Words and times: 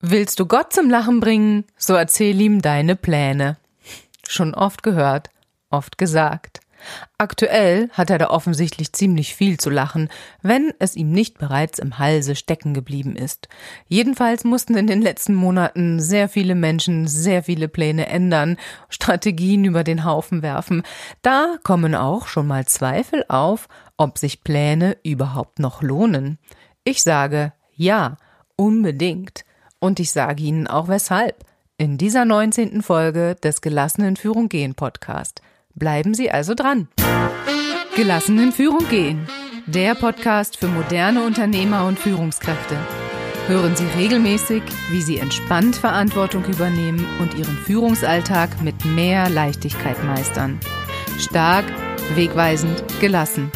Willst 0.00 0.38
du 0.38 0.46
Gott 0.46 0.72
zum 0.72 0.88
Lachen 0.88 1.18
bringen, 1.18 1.64
so 1.76 1.94
erzähl 1.94 2.40
ihm 2.40 2.62
deine 2.62 2.94
Pläne. 2.94 3.56
Schon 4.28 4.54
oft 4.54 4.84
gehört, 4.84 5.30
oft 5.70 5.98
gesagt. 5.98 6.60
Aktuell 7.18 7.90
hat 7.90 8.08
er 8.08 8.18
da 8.18 8.30
offensichtlich 8.30 8.92
ziemlich 8.92 9.34
viel 9.34 9.58
zu 9.58 9.70
lachen, 9.70 10.08
wenn 10.40 10.72
es 10.78 10.94
ihm 10.94 11.10
nicht 11.10 11.38
bereits 11.38 11.80
im 11.80 11.98
Halse 11.98 12.36
stecken 12.36 12.74
geblieben 12.74 13.16
ist. 13.16 13.48
Jedenfalls 13.88 14.44
mussten 14.44 14.76
in 14.76 14.86
den 14.86 15.02
letzten 15.02 15.34
Monaten 15.34 15.98
sehr 15.98 16.28
viele 16.28 16.54
Menschen 16.54 17.08
sehr 17.08 17.42
viele 17.42 17.66
Pläne 17.66 18.06
ändern, 18.06 18.56
Strategien 18.90 19.64
über 19.64 19.82
den 19.82 20.04
Haufen 20.04 20.42
werfen. 20.42 20.84
Da 21.22 21.56
kommen 21.64 21.96
auch 21.96 22.28
schon 22.28 22.46
mal 22.46 22.66
Zweifel 22.66 23.24
auf, 23.26 23.66
ob 23.96 24.16
sich 24.16 24.44
Pläne 24.44 24.96
überhaupt 25.02 25.58
noch 25.58 25.82
lohnen. 25.82 26.38
Ich 26.84 27.02
sage 27.02 27.52
ja, 27.74 28.16
unbedingt. 28.54 29.44
Und 29.80 30.00
ich 30.00 30.10
sage 30.10 30.42
Ihnen 30.42 30.66
auch 30.66 30.88
weshalb. 30.88 31.44
In 31.76 31.98
dieser 31.98 32.24
19. 32.24 32.82
Folge 32.82 33.36
des 33.36 33.60
Gelassenen 33.60 34.16
Führung 34.16 34.48
gehen 34.48 34.74
Podcast. 34.74 35.42
Bleiben 35.74 36.14
Sie 36.14 36.30
also 36.30 36.54
dran. 36.54 36.88
Gelassenen 37.94 38.52
Führung 38.52 38.88
gehen. 38.88 39.28
Der 39.66 39.94
Podcast 39.94 40.56
für 40.56 40.66
moderne 40.66 41.24
Unternehmer 41.24 41.86
und 41.86 41.98
Führungskräfte. 41.98 42.76
Hören 43.46 43.76
Sie 43.76 43.86
regelmäßig, 43.96 44.62
wie 44.90 45.02
Sie 45.02 45.18
entspannt 45.18 45.76
Verantwortung 45.76 46.44
übernehmen 46.44 47.06
und 47.20 47.34
Ihren 47.34 47.56
Führungsalltag 47.56 48.60
mit 48.62 48.84
mehr 48.84 49.30
Leichtigkeit 49.30 50.02
meistern. 50.04 50.58
Stark, 51.18 51.64
wegweisend, 52.14 52.82
gelassen. 53.00 53.52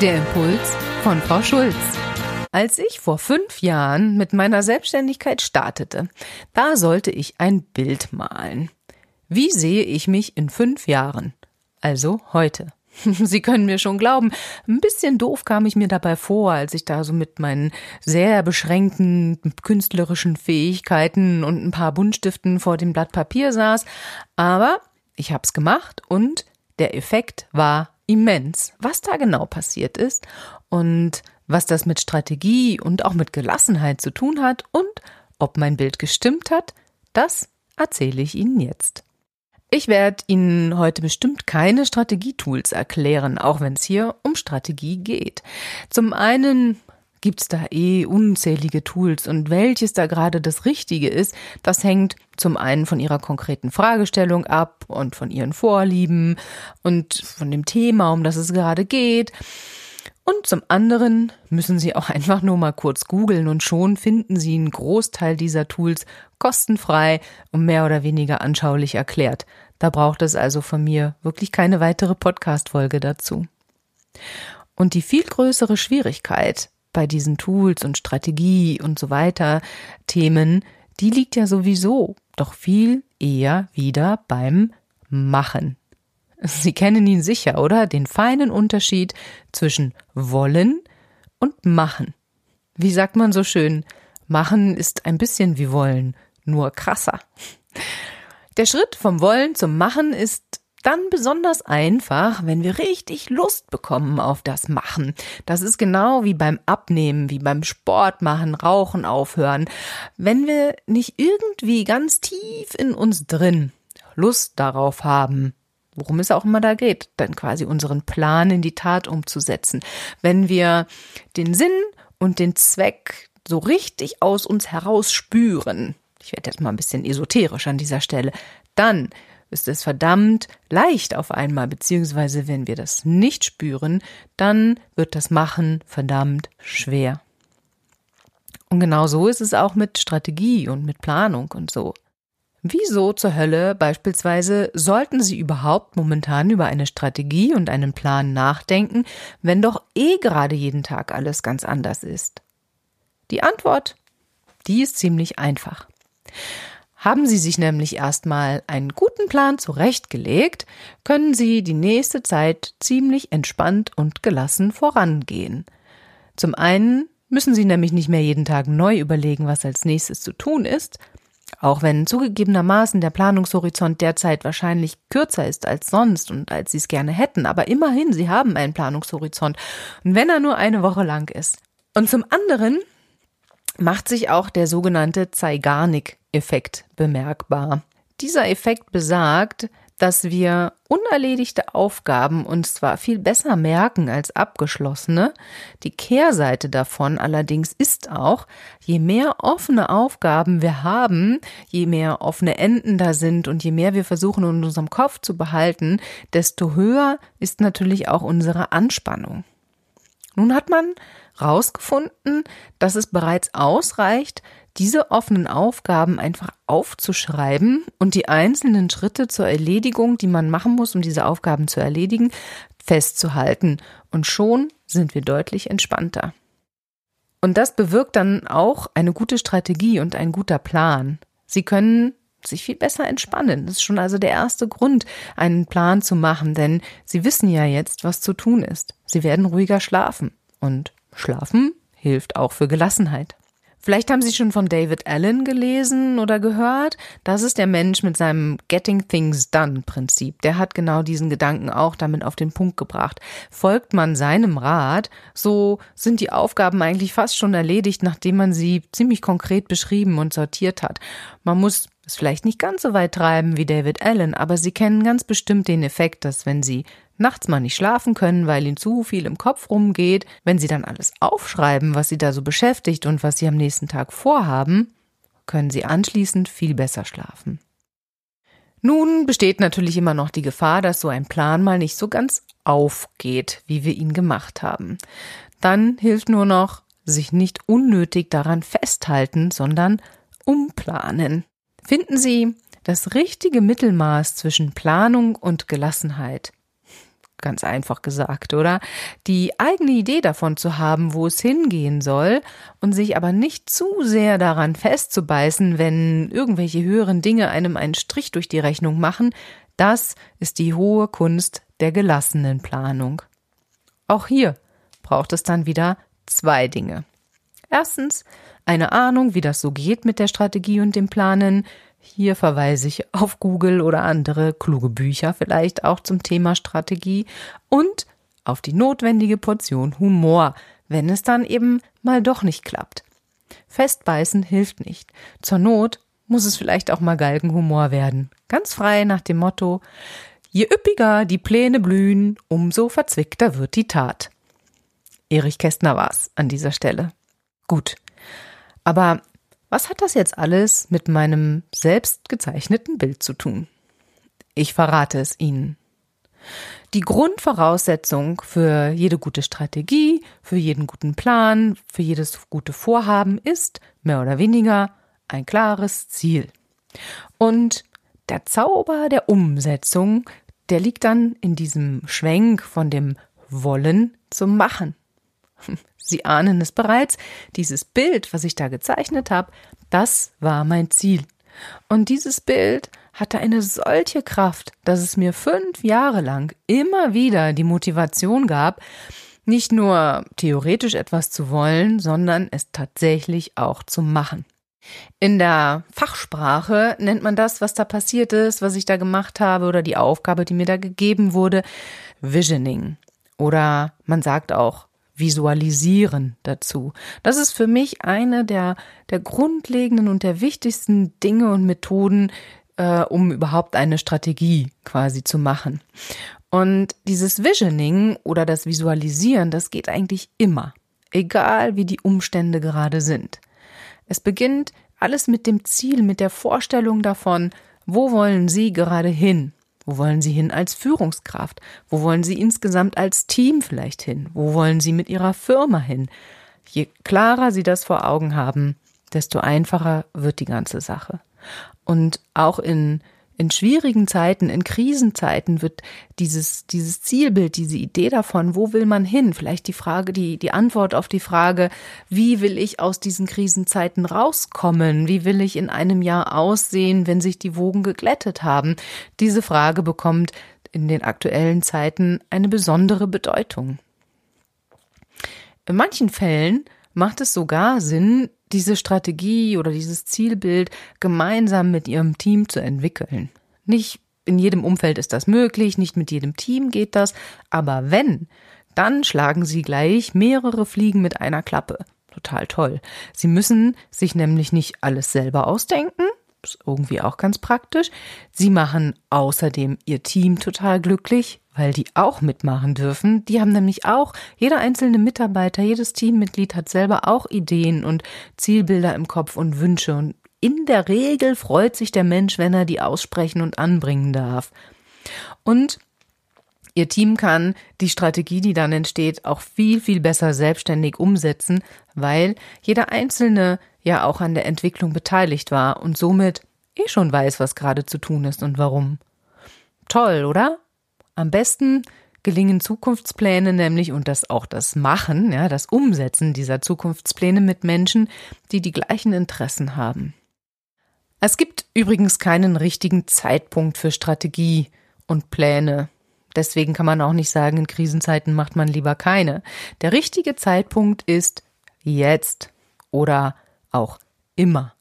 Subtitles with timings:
[0.00, 1.97] Der Impuls von Frau Schulz.
[2.50, 6.08] Als ich vor fünf Jahren mit meiner Selbstständigkeit startete,
[6.54, 8.70] da sollte ich ein Bild malen.
[9.28, 11.34] Wie sehe ich mich in fünf Jahren?
[11.80, 12.72] Also heute.
[13.04, 14.32] Sie können mir schon glauben,
[14.66, 18.42] ein bisschen doof kam ich mir dabei vor, als ich da so mit meinen sehr
[18.42, 23.84] beschränkten künstlerischen Fähigkeiten und ein paar Buntstiften vor dem Blatt Papier saß,
[24.36, 24.80] aber
[25.16, 26.46] ich hab's gemacht und
[26.78, 28.72] der Effekt war immens.
[28.78, 30.26] Was da genau passiert ist
[30.68, 34.86] und was das mit Strategie und auch mit Gelassenheit zu tun hat und
[35.38, 36.74] ob mein Bild gestimmt hat,
[37.12, 39.04] das erzähle ich Ihnen jetzt.
[39.70, 45.42] Ich werde Ihnen heute bestimmt keine Strategietools erklären, auch wenn es hier um Strategie geht.
[45.90, 46.80] Zum einen
[47.20, 52.56] gibt's da eh unzählige Tools und welches da gerade das Richtige ist, das hängt zum
[52.56, 56.36] einen von Ihrer konkreten Fragestellung ab und von Ihren Vorlieben
[56.82, 59.32] und von dem Thema, um das es gerade geht.
[60.28, 64.56] Und zum anderen müssen Sie auch einfach nur mal kurz googeln und schon finden Sie
[64.56, 66.04] einen Großteil dieser Tools
[66.38, 69.46] kostenfrei und mehr oder weniger anschaulich erklärt.
[69.78, 73.46] Da braucht es also von mir wirklich keine weitere Podcast-Folge dazu.
[74.74, 79.62] Und die viel größere Schwierigkeit bei diesen Tools und Strategie und so weiter
[80.06, 80.62] Themen,
[81.00, 84.74] die liegt ja sowieso doch viel eher wieder beim
[85.08, 85.77] Machen.
[86.40, 87.86] Sie kennen ihn sicher, oder?
[87.86, 89.14] Den feinen Unterschied
[89.52, 90.80] zwischen wollen
[91.38, 92.14] und machen.
[92.76, 93.84] Wie sagt man so schön?
[94.28, 97.18] Machen ist ein bisschen wie wollen, nur krasser.
[98.56, 100.42] Der Schritt vom Wollen zum Machen ist
[100.82, 105.14] dann besonders einfach, wenn wir richtig Lust bekommen auf das Machen.
[105.44, 109.68] Das ist genau wie beim Abnehmen, wie beim Sport machen, Rauchen aufhören.
[110.16, 113.72] Wenn wir nicht irgendwie ganz tief in uns drin
[114.14, 115.54] Lust darauf haben,
[116.00, 119.80] worum es auch immer da geht, dann quasi unseren Plan in die Tat umzusetzen.
[120.22, 120.86] Wenn wir
[121.36, 121.72] den Sinn
[122.18, 127.04] und den Zweck so richtig aus uns heraus spüren, ich werde jetzt mal ein bisschen
[127.04, 128.32] esoterisch an dieser Stelle,
[128.74, 129.10] dann
[129.50, 134.02] ist es verdammt leicht auf einmal, beziehungsweise wenn wir das nicht spüren,
[134.36, 137.20] dann wird das Machen verdammt schwer.
[138.68, 141.94] Und genau so ist es auch mit Strategie und mit Planung und so.
[142.62, 149.04] Wieso zur Hölle beispielsweise sollten Sie überhaupt momentan über eine Strategie und einen Plan nachdenken,
[149.42, 152.42] wenn doch eh gerade jeden Tag alles ganz anders ist?
[153.30, 153.96] Die Antwort,
[154.66, 155.88] die ist ziemlich einfach.
[156.96, 160.66] Haben Sie sich nämlich erstmal einen guten Plan zurechtgelegt,
[161.04, 165.64] können Sie die nächste Zeit ziemlich entspannt und gelassen vorangehen.
[166.34, 170.32] Zum einen müssen Sie nämlich nicht mehr jeden Tag neu überlegen, was als nächstes zu
[170.32, 170.98] tun ist,
[171.60, 176.88] auch wenn zugegebenermaßen der Planungshorizont derzeit wahrscheinlich kürzer ist als sonst und als Sie es
[176.88, 179.56] gerne hätten, aber immerhin, Sie haben einen Planungshorizont.
[180.04, 181.58] Und wenn er nur eine Woche lang ist.
[181.94, 182.78] Und zum anderen
[183.78, 187.82] macht sich auch der sogenannte Zeigarnik-Effekt bemerkbar.
[188.20, 195.34] Dieser Effekt besagt, dass wir unerledigte Aufgaben uns zwar viel besser merken als abgeschlossene,
[195.82, 198.46] die Kehrseite davon allerdings ist auch,
[198.80, 203.92] je mehr offene Aufgaben wir haben, je mehr offene Enden da sind und je mehr
[203.92, 206.00] wir versuchen in unserem Kopf zu behalten,
[206.32, 209.44] desto höher ist natürlich auch unsere Anspannung.
[210.36, 210.94] Nun hat man
[211.40, 212.44] rausgefunden,
[212.78, 214.42] dass es bereits ausreicht,
[214.78, 220.94] diese offenen Aufgaben einfach aufzuschreiben und die einzelnen Schritte zur Erledigung, die man machen muss,
[220.94, 222.30] um diese Aufgaben zu erledigen,
[222.84, 223.78] festzuhalten.
[224.10, 226.32] Und schon sind wir deutlich entspannter.
[227.40, 231.18] Und das bewirkt dann auch eine gute Strategie und ein guter Plan.
[231.46, 232.14] Sie können
[232.44, 233.66] sich viel besser entspannen.
[233.66, 237.64] Das ist schon also der erste Grund, einen Plan zu machen, denn Sie wissen ja
[237.64, 238.94] jetzt, was zu tun ist.
[239.06, 240.32] Sie werden ruhiger schlafen.
[240.60, 243.36] Und schlafen hilft auch für Gelassenheit.
[243.88, 246.98] Vielleicht haben Sie schon von David Allen gelesen oder gehört.
[247.24, 250.42] Das ist der Mensch mit seinem Getting Things Done Prinzip.
[250.42, 253.18] Der hat genau diesen Gedanken auch damit auf den Punkt gebracht.
[253.50, 258.82] Folgt man seinem Rat, so sind die Aufgaben eigentlich fast schon erledigt, nachdem man sie
[258.92, 261.00] ziemlich konkret beschrieben und sortiert hat.
[261.42, 265.02] Man muss es vielleicht nicht ganz so weit treiben wie David Allen, aber Sie kennen
[265.04, 266.84] ganz bestimmt den Effekt, dass wenn Sie
[267.18, 270.84] nachts mal nicht schlafen können, weil ihnen zu viel im Kopf rumgeht, wenn sie dann
[270.84, 274.94] alles aufschreiben, was sie da so beschäftigt und was sie am nächsten Tag vorhaben,
[275.46, 277.58] können sie anschließend viel besser schlafen.
[278.80, 282.44] Nun besteht natürlich immer noch die Gefahr, dass so ein Plan mal nicht so ganz
[282.62, 284.98] aufgeht, wie wir ihn gemacht haben.
[285.60, 290.00] Dann hilft nur noch, sich nicht unnötig daran festhalten, sondern
[290.44, 291.44] umplanen.
[291.88, 292.54] Finden Sie
[292.84, 296.52] das richtige Mittelmaß zwischen Planung und Gelassenheit.
[297.40, 298.80] Ganz einfach gesagt, oder?
[299.26, 302.42] Die eigene Idee davon zu haben, wo es hingehen soll
[302.82, 308.32] und sich aber nicht zu sehr daran festzubeißen, wenn irgendwelche höheren Dinge einem einen Strich
[308.32, 309.34] durch die Rechnung machen,
[309.78, 313.22] das ist die hohe Kunst der gelassenen Planung.
[314.08, 314.56] Auch hier
[315.02, 315.96] braucht es dann wieder
[316.26, 317.04] zwei Dinge.
[317.70, 318.24] Erstens
[318.64, 321.66] eine Ahnung, wie das so geht mit der Strategie und dem Planen,
[322.00, 327.26] hier verweise ich auf Google oder andere kluge Bücher vielleicht auch zum Thema Strategie
[327.68, 328.06] und
[328.44, 330.54] auf die notwendige Portion Humor,
[330.88, 333.04] wenn es dann eben mal doch nicht klappt.
[333.66, 335.12] Festbeißen hilft nicht.
[335.42, 338.30] Zur Not muss es vielleicht auch mal Galgenhumor werden.
[338.48, 339.80] Ganz frei nach dem Motto,
[340.50, 344.30] je üppiger die Pläne blühen, umso verzwickter wird die Tat.
[345.30, 347.12] Erich Kästner war's an dieser Stelle.
[347.68, 347.94] Gut.
[348.82, 349.22] Aber
[349.70, 353.68] was hat das jetzt alles mit meinem selbst gezeichneten Bild zu tun?
[354.54, 355.76] Ich verrate es Ihnen.
[356.94, 363.80] Die Grundvoraussetzung für jede gute Strategie, für jeden guten Plan, für jedes gute Vorhaben ist
[364.02, 364.90] mehr oder weniger
[365.28, 366.48] ein klares Ziel.
[367.36, 367.84] Und
[368.30, 370.28] der Zauber der Umsetzung,
[370.70, 373.16] der liegt dann in diesem Schwenk von dem
[373.50, 374.94] Wollen zum Machen.
[375.96, 377.18] Sie ahnen es bereits,
[377.56, 379.52] dieses Bild, was ich da gezeichnet habe,
[379.90, 381.22] das war mein Ziel.
[381.88, 387.52] Und dieses Bild hatte eine solche Kraft, dass es mir fünf Jahre lang immer wieder
[387.52, 388.80] die Motivation gab,
[389.44, 394.44] nicht nur theoretisch etwas zu wollen, sondern es tatsächlich auch zu machen.
[395.20, 399.66] In der Fachsprache nennt man das, was da passiert ist, was ich da gemacht habe
[399.66, 401.62] oder die Aufgabe, die mir da gegeben wurde,
[402.20, 402.96] Visioning.
[403.36, 404.87] Oder man sagt auch
[405.18, 406.92] Visualisieren dazu.
[407.22, 408.76] Das ist für mich eine der,
[409.10, 412.32] der grundlegenden und der wichtigsten Dinge und Methoden,
[412.76, 415.80] äh, um überhaupt eine Strategie quasi zu machen.
[416.50, 420.72] Und dieses Visioning oder das Visualisieren, das geht eigentlich immer,
[421.10, 423.40] egal wie die Umstände gerade sind.
[424.06, 427.50] Es beginnt alles mit dem Ziel, mit der Vorstellung davon,
[427.86, 429.52] wo wollen Sie gerade hin?
[429.88, 431.62] Wo wollen Sie hin als Führungskraft?
[431.88, 434.28] Wo wollen Sie insgesamt als Team vielleicht hin?
[434.34, 436.10] Wo wollen Sie mit Ihrer Firma hin?
[436.68, 438.76] Je klarer Sie das vor Augen haben,
[439.14, 441.20] desto einfacher wird die ganze Sache.
[441.86, 443.00] Und auch in
[443.38, 445.82] in schwierigen Zeiten, in Krisenzeiten wird
[446.18, 449.32] dieses, dieses Zielbild, diese Idee davon, wo will man hin?
[449.32, 451.70] Vielleicht die Frage, die, die Antwort auf die Frage,
[452.08, 455.06] wie will ich aus diesen Krisenzeiten rauskommen?
[455.06, 458.74] Wie will ich in einem Jahr aussehen, wenn sich die Wogen geglättet haben?
[459.20, 460.32] Diese Frage bekommt
[460.72, 463.78] in den aktuellen Zeiten eine besondere Bedeutung.
[465.66, 466.64] In manchen Fällen
[466.98, 473.30] macht es sogar Sinn, diese Strategie oder dieses Zielbild gemeinsam mit ihrem Team zu entwickeln.
[473.64, 477.14] Nicht in jedem Umfeld ist das möglich, nicht mit jedem Team geht das,
[477.50, 478.28] aber wenn,
[478.74, 481.78] dann schlagen sie gleich mehrere Fliegen mit einer Klappe.
[482.10, 482.80] Total toll.
[483.14, 486.02] Sie müssen sich nämlich nicht alles selber ausdenken,
[486.42, 487.90] ist irgendwie auch ganz praktisch.
[488.32, 493.24] Sie machen außerdem ihr Team total glücklich, weil die auch mitmachen dürfen.
[493.26, 498.02] Die haben nämlich auch, jeder einzelne Mitarbeiter, jedes Teammitglied hat selber auch Ideen und
[498.36, 499.94] Zielbilder im Kopf und Wünsche.
[499.96, 504.52] Und in der Regel freut sich der Mensch, wenn er die aussprechen und anbringen darf.
[505.42, 505.78] Und
[506.74, 511.64] Ihr Team kann die Strategie, die dann entsteht, auch viel, viel besser selbstständig umsetzen,
[511.96, 516.42] weil jeder Einzelne ja auch an der Entwicklung beteiligt war und somit
[516.76, 518.98] eh schon weiß, was gerade zu tun ist und warum.
[519.88, 520.58] Toll, oder?
[521.18, 521.82] Am besten
[522.22, 528.08] gelingen Zukunftspläne nämlich und das auch das Machen, ja, das Umsetzen dieser Zukunftspläne mit Menschen,
[528.52, 530.14] die die gleichen Interessen haben.
[531.18, 534.68] Es gibt übrigens keinen richtigen Zeitpunkt für Strategie
[535.08, 535.88] und Pläne.
[536.36, 539.42] Deswegen kann man auch nicht sagen, in Krisenzeiten macht man lieber keine.
[539.80, 541.42] Der richtige Zeitpunkt ist
[541.82, 542.52] jetzt
[542.92, 543.34] oder
[543.72, 543.98] auch
[544.36, 544.72] immer.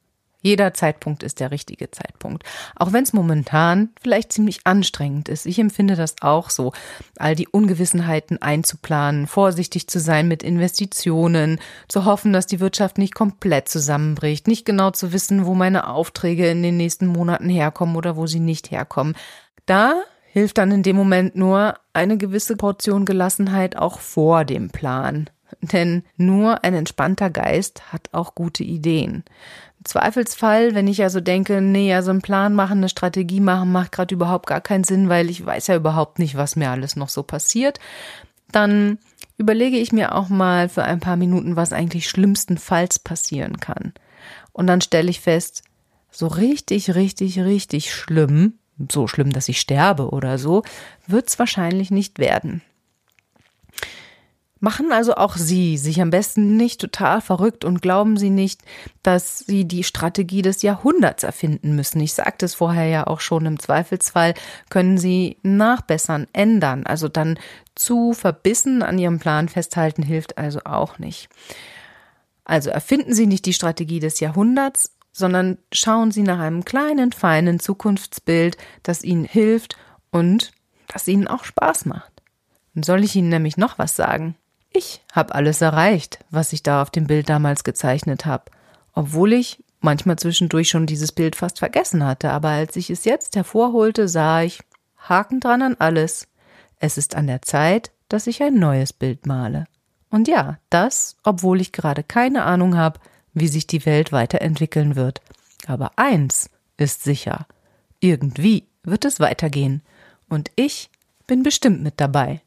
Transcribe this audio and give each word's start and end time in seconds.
Jeder 0.47 0.73
Zeitpunkt 0.73 1.23
ist 1.23 1.41
der 1.41 1.51
richtige 1.51 1.91
Zeitpunkt. 1.91 2.43
Auch 2.77 2.93
wenn 2.93 3.03
es 3.03 3.11
momentan 3.11 3.89
vielleicht 4.01 4.31
ziemlich 4.31 4.61
anstrengend 4.63 5.27
ist. 5.27 5.45
Ich 5.45 5.59
empfinde 5.59 5.97
das 5.97 6.15
auch 6.21 6.49
so. 6.49 6.71
All 7.17 7.35
die 7.35 7.49
Ungewissenheiten 7.49 8.41
einzuplanen, 8.41 9.27
vorsichtig 9.27 9.89
zu 9.89 9.99
sein 9.99 10.29
mit 10.29 10.43
Investitionen, 10.43 11.59
zu 11.89 12.05
hoffen, 12.05 12.31
dass 12.31 12.47
die 12.47 12.61
Wirtschaft 12.61 12.97
nicht 12.97 13.13
komplett 13.13 13.67
zusammenbricht, 13.67 14.47
nicht 14.47 14.65
genau 14.65 14.91
zu 14.91 15.11
wissen, 15.11 15.45
wo 15.45 15.53
meine 15.53 15.89
Aufträge 15.89 16.49
in 16.49 16.63
den 16.63 16.77
nächsten 16.77 17.07
Monaten 17.07 17.49
herkommen 17.49 17.97
oder 17.97 18.15
wo 18.15 18.25
sie 18.25 18.39
nicht 18.39 18.71
herkommen. 18.71 19.17
Da 19.65 20.01
hilft 20.31 20.59
dann 20.59 20.71
in 20.71 20.81
dem 20.81 20.95
Moment 20.95 21.35
nur 21.35 21.73
eine 21.91 22.17
gewisse 22.17 22.55
Portion 22.55 23.03
Gelassenheit 23.03 23.75
auch 23.75 23.99
vor 23.99 24.45
dem 24.45 24.69
Plan. 24.69 25.29
Denn 25.61 26.03
nur 26.17 26.63
ein 26.63 26.73
entspannter 26.73 27.29
Geist 27.29 27.91
hat 27.91 28.09
auch 28.11 28.35
gute 28.35 28.63
Ideen. 28.63 29.23
Zweifelsfall, 29.83 30.75
wenn 30.75 30.87
ich 30.87 31.01
also 31.01 31.21
denke, 31.21 31.61
nee, 31.61 31.89
ja, 31.89 32.01
so 32.01 32.11
einen 32.11 32.21
Plan 32.21 32.53
machen, 32.53 32.79
eine 32.79 32.89
Strategie 32.89 33.39
machen, 33.39 33.71
macht 33.71 33.91
gerade 33.91 34.13
überhaupt 34.13 34.47
gar 34.47 34.61
keinen 34.61 34.83
Sinn, 34.83 35.09
weil 35.09 35.29
ich 35.29 35.45
weiß 35.45 35.67
ja 35.67 35.75
überhaupt 35.75 36.19
nicht, 36.19 36.35
was 36.35 36.55
mir 36.55 36.69
alles 36.69 36.95
noch 36.95 37.09
so 37.09 37.23
passiert, 37.23 37.79
dann 38.51 38.99
überlege 39.37 39.77
ich 39.77 39.91
mir 39.91 40.15
auch 40.15 40.29
mal 40.29 40.67
für 40.69 40.83
ein 40.83 40.99
paar 40.99 41.15
Minuten, 41.15 41.55
was 41.55 41.73
eigentlich 41.73 42.09
schlimmstenfalls 42.09 42.99
passieren 42.99 43.59
kann. 43.59 43.93
Und 44.51 44.67
dann 44.67 44.81
stelle 44.81 45.09
ich 45.09 45.21
fest, 45.21 45.63
so 46.11 46.27
richtig, 46.27 46.95
richtig, 46.95 47.39
richtig 47.39 47.93
schlimm, 47.93 48.53
so 48.91 49.07
schlimm, 49.07 49.31
dass 49.31 49.49
ich 49.49 49.59
sterbe 49.59 50.09
oder 50.09 50.37
so, 50.37 50.63
wird 51.05 51.27
es 51.29 51.39
wahrscheinlich 51.39 51.91
nicht 51.91 52.19
werden. 52.19 52.61
Machen 54.59 54.91
also 54.91 55.15
auch 55.15 55.35
Sie 55.35 55.77
sich 55.77 56.01
am 56.01 56.09
besten 56.09 56.57
nicht 56.57 56.81
total 56.81 57.21
verrückt 57.21 57.63
und 57.63 57.81
glauben 57.81 58.17
Sie 58.17 58.31
nicht, 58.31 58.61
dass 59.03 59.39
Sie 59.39 59.65
die 59.65 59.83
Strategie 59.83 60.41
des 60.41 60.63
Jahrhunderts 60.63 61.23
erfinden 61.23 61.75
müssen. 61.75 61.99
Ich 61.99 62.13
sagte 62.13 62.45
es 62.45 62.55
vorher 62.55 62.87
ja 62.87 63.07
auch 63.07 63.19
schon, 63.19 63.45
im 63.45 63.59
Zweifelsfall 63.59 64.33
können 64.69 64.97
Sie 64.97 65.37
nachbessern, 65.43 66.27
ändern. 66.33 66.85
Also 66.85 67.07
dann 67.07 67.37
zu 67.75 68.13
verbissen 68.13 68.81
an 68.81 68.97
Ihrem 68.97 69.19
Plan 69.19 69.49
festhalten 69.49 70.01
hilft 70.01 70.37
also 70.37 70.61
auch 70.65 70.97
nicht. 70.97 71.29
Also 72.43 72.69
erfinden 72.69 73.13
Sie 73.13 73.27
nicht 73.27 73.45
die 73.45 73.53
Strategie 73.53 73.99
des 73.99 74.19
Jahrhunderts, 74.19 74.95
sondern 75.11 75.57
schauen 75.71 76.11
Sie 76.11 76.23
nach 76.23 76.39
einem 76.39 76.65
kleinen, 76.65 77.11
feinen 77.11 77.59
Zukunftsbild, 77.59 78.57
das 78.83 79.03
Ihnen 79.03 79.25
hilft 79.25 79.77
und 80.11 80.51
das 80.87 81.07
Ihnen 81.07 81.27
auch 81.27 81.43
Spaß 81.43 81.85
macht. 81.85 82.11
Soll 82.75 83.03
ich 83.03 83.15
Ihnen 83.15 83.29
nämlich 83.29 83.57
noch 83.57 83.77
was 83.77 83.95
sagen? 83.95 84.35
Ich 84.71 85.01
habe 85.11 85.33
alles 85.33 85.61
erreicht, 85.61 86.19
was 86.29 86.53
ich 86.53 86.63
da 86.63 86.81
auf 86.81 86.89
dem 86.89 87.07
Bild 87.07 87.29
damals 87.29 87.63
gezeichnet 87.63 88.25
habe, 88.25 88.45
obwohl 88.93 89.33
ich 89.33 89.63
manchmal 89.79 90.17
zwischendurch 90.17 90.69
schon 90.69 90.85
dieses 90.85 91.11
Bild 91.11 91.35
fast 91.35 91.59
vergessen 91.59 92.03
hatte, 92.05 92.31
aber 92.31 92.49
als 92.49 92.75
ich 92.75 92.89
es 92.89 93.05
jetzt 93.05 93.35
hervorholte, 93.35 94.07
sah 94.07 94.41
ich 94.41 94.61
Haken 94.97 95.39
dran 95.39 95.61
an 95.61 95.75
alles. 95.79 96.27
Es 96.79 96.97
ist 96.97 97.15
an 97.15 97.27
der 97.27 97.41
Zeit, 97.41 97.91
dass 98.09 98.27
ich 98.27 98.41
ein 98.43 98.59
neues 98.59 98.93
Bild 98.93 99.25
male. 99.25 99.65
Und 100.09 100.27
ja, 100.27 100.57
das, 100.69 101.17
obwohl 101.23 101.61
ich 101.61 101.71
gerade 101.71 102.03
keine 102.03 102.43
Ahnung 102.43 102.77
habe, 102.77 102.99
wie 103.33 103.47
sich 103.47 103.67
die 103.67 103.85
Welt 103.85 104.11
weiterentwickeln 104.11 104.95
wird. 104.95 105.21
Aber 105.67 105.91
eins 105.95 106.49
ist 106.77 107.03
sicher. 107.03 107.45
Irgendwie 107.99 108.67
wird 108.83 109.05
es 109.05 109.19
weitergehen. 109.19 109.81
Und 110.29 110.51
ich 110.55 110.89
bin 111.25 111.43
bestimmt 111.43 111.83
mit 111.83 111.95
dabei. 111.97 112.41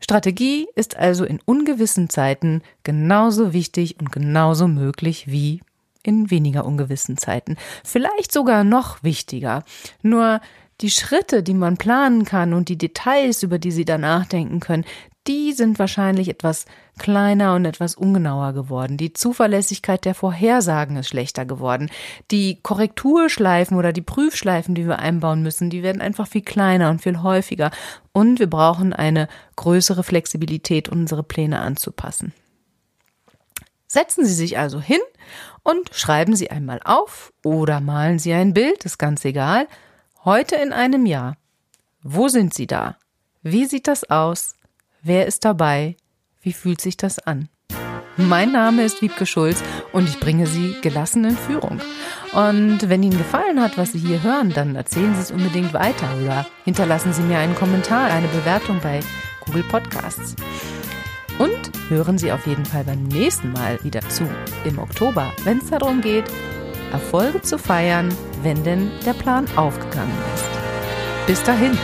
Strategie 0.00 0.68
ist 0.74 0.96
also 0.96 1.24
in 1.24 1.40
ungewissen 1.44 2.08
Zeiten 2.10 2.62
genauso 2.82 3.52
wichtig 3.52 3.96
und 3.98 4.12
genauso 4.12 4.68
möglich 4.68 5.26
wie 5.26 5.60
in 6.02 6.30
weniger 6.30 6.64
ungewissen 6.64 7.16
Zeiten. 7.16 7.56
Vielleicht 7.84 8.32
sogar 8.32 8.62
noch 8.62 9.02
wichtiger. 9.02 9.64
Nur 10.02 10.40
die 10.80 10.90
Schritte, 10.90 11.42
die 11.42 11.54
man 11.54 11.78
planen 11.78 12.24
kann 12.24 12.52
und 12.52 12.68
die 12.68 12.78
Details, 12.78 13.42
über 13.42 13.58
die 13.58 13.72
Sie 13.72 13.84
da 13.84 13.98
nachdenken 13.98 14.60
können, 14.60 14.84
die 15.26 15.52
sind 15.52 15.78
wahrscheinlich 15.78 16.28
etwas 16.28 16.66
kleiner 16.98 17.54
und 17.54 17.64
etwas 17.64 17.94
ungenauer 17.94 18.52
geworden. 18.52 18.96
Die 18.96 19.12
Zuverlässigkeit 19.12 20.04
der 20.04 20.14
Vorhersagen 20.14 20.96
ist 20.96 21.08
schlechter 21.08 21.44
geworden. 21.44 21.90
Die 22.30 22.60
Korrekturschleifen 22.62 23.76
oder 23.76 23.92
die 23.92 24.02
Prüfschleifen, 24.02 24.74
die 24.74 24.86
wir 24.86 24.98
einbauen 24.98 25.42
müssen, 25.42 25.70
die 25.70 25.82
werden 25.82 26.00
einfach 26.00 26.26
viel 26.26 26.42
kleiner 26.42 26.90
und 26.90 27.02
viel 27.02 27.22
häufiger. 27.22 27.70
Und 28.12 28.38
wir 28.38 28.48
brauchen 28.48 28.92
eine 28.92 29.28
größere 29.56 30.04
Flexibilität, 30.04 30.88
unsere 30.88 31.22
Pläne 31.22 31.60
anzupassen. 31.60 32.32
Setzen 33.86 34.24
Sie 34.24 34.34
sich 34.34 34.58
also 34.58 34.80
hin 34.80 35.00
und 35.62 35.94
schreiben 35.94 36.34
Sie 36.36 36.50
einmal 36.50 36.80
auf 36.84 37.32
oder 37.44 37.80
malen 37.80 38.18
Sie 38.18 38.32
ein 38.32 38.52
Bild, 38.52 38.84
ist 38.84 38.98
ganz 38.98 39.24
egal. 39.24 39.68
Heute 40.24 40.56
in 40.56 40.72
einem 40.72 41.06
Jahr. 41.06 41.36
Wo 42.02 42.28
sind 42.28 42.52
Sie 42.52 42.66
da? 42.66 42.96
Wie 43.42 43.64
sieht 43.66 43.86
das 43.86 44.10
aus? 44.10 44.56
Wer 45.08 45.28
ist 45.28 45.44
dabei? 45.44 45.94
Wie 46.42 46.52
fühlt 46.52 46.80
sich 46.80 46.96
das 46.96 47.20
an? 47.20 47.48
Mein 48.16 48.50
Name 48.50 48.82
ist 48.82 49.02
Wiebke 49.02 49.24
Schulz 49.24 49.62
und 49.92 50.08
ich 50.08 50.18
bringe 50.18 50.48
Sie 50.48 50.74
gelassen 50.82 51.24
in 51.24 51.36
Führung. 51.36 51.80
Und 52.32 52.88
wenn 52.88 53.04
Ihnen 53.04 53.16
gefallen 53.16 53.62
hat, 53.62 53.78
was 53.78 53.92
Sie 53.92 54.00
hier 54.00 54.24
hören, 54.24 54.52
dann 54.52 54.74
erzählen 54.74 55.14
Sie 55.14 55.20
es 55.20 55.30
unbedingt 55.30 55.72
weiter 55.72 56.08
oder 56.20 56.44
hinterlassen 56.64 57.12
Sie 57.12 57.22
mir 57.22 57.38
einen 57.38 57.54
Kommentar, 57.54 58.10
eine 58.10 58.26
Bewertung 58.26 58.80
bei 58.82 58.98
Google 59.44 59.62
Podcasts. 59.62 60.34
Und 61.38 61.70
hören 61.88 62.18
Sie 62.18 62.32
auf 62.32 62.44
jeden 62.48 62.64
Fall 62.64 62.82
beim 62.82 63.04
nächsten 63.04 63.52
Mal 63.52 63.78
wieder 63.84 64.00
zu, 64.08 64.28
im 64.64 64.80
Oktober, 64.80 65.32
wenn 65.44 65.58
es 65.58 65.70
darum 65.70 66.00
geht, 66.00 66.24
Erfolge 66.90 67.40
zu 67.42 67.58
feiern, 67.58 68.12
wenn 68.42 68.64
denn 68.64 68.90
der 69.04 69.14
Plan 69.14 69.46
aufgegangen 69.54 70.18
ist. 70.34 71.28
Bis 71.28 71.44
dahin. 71.44 71.78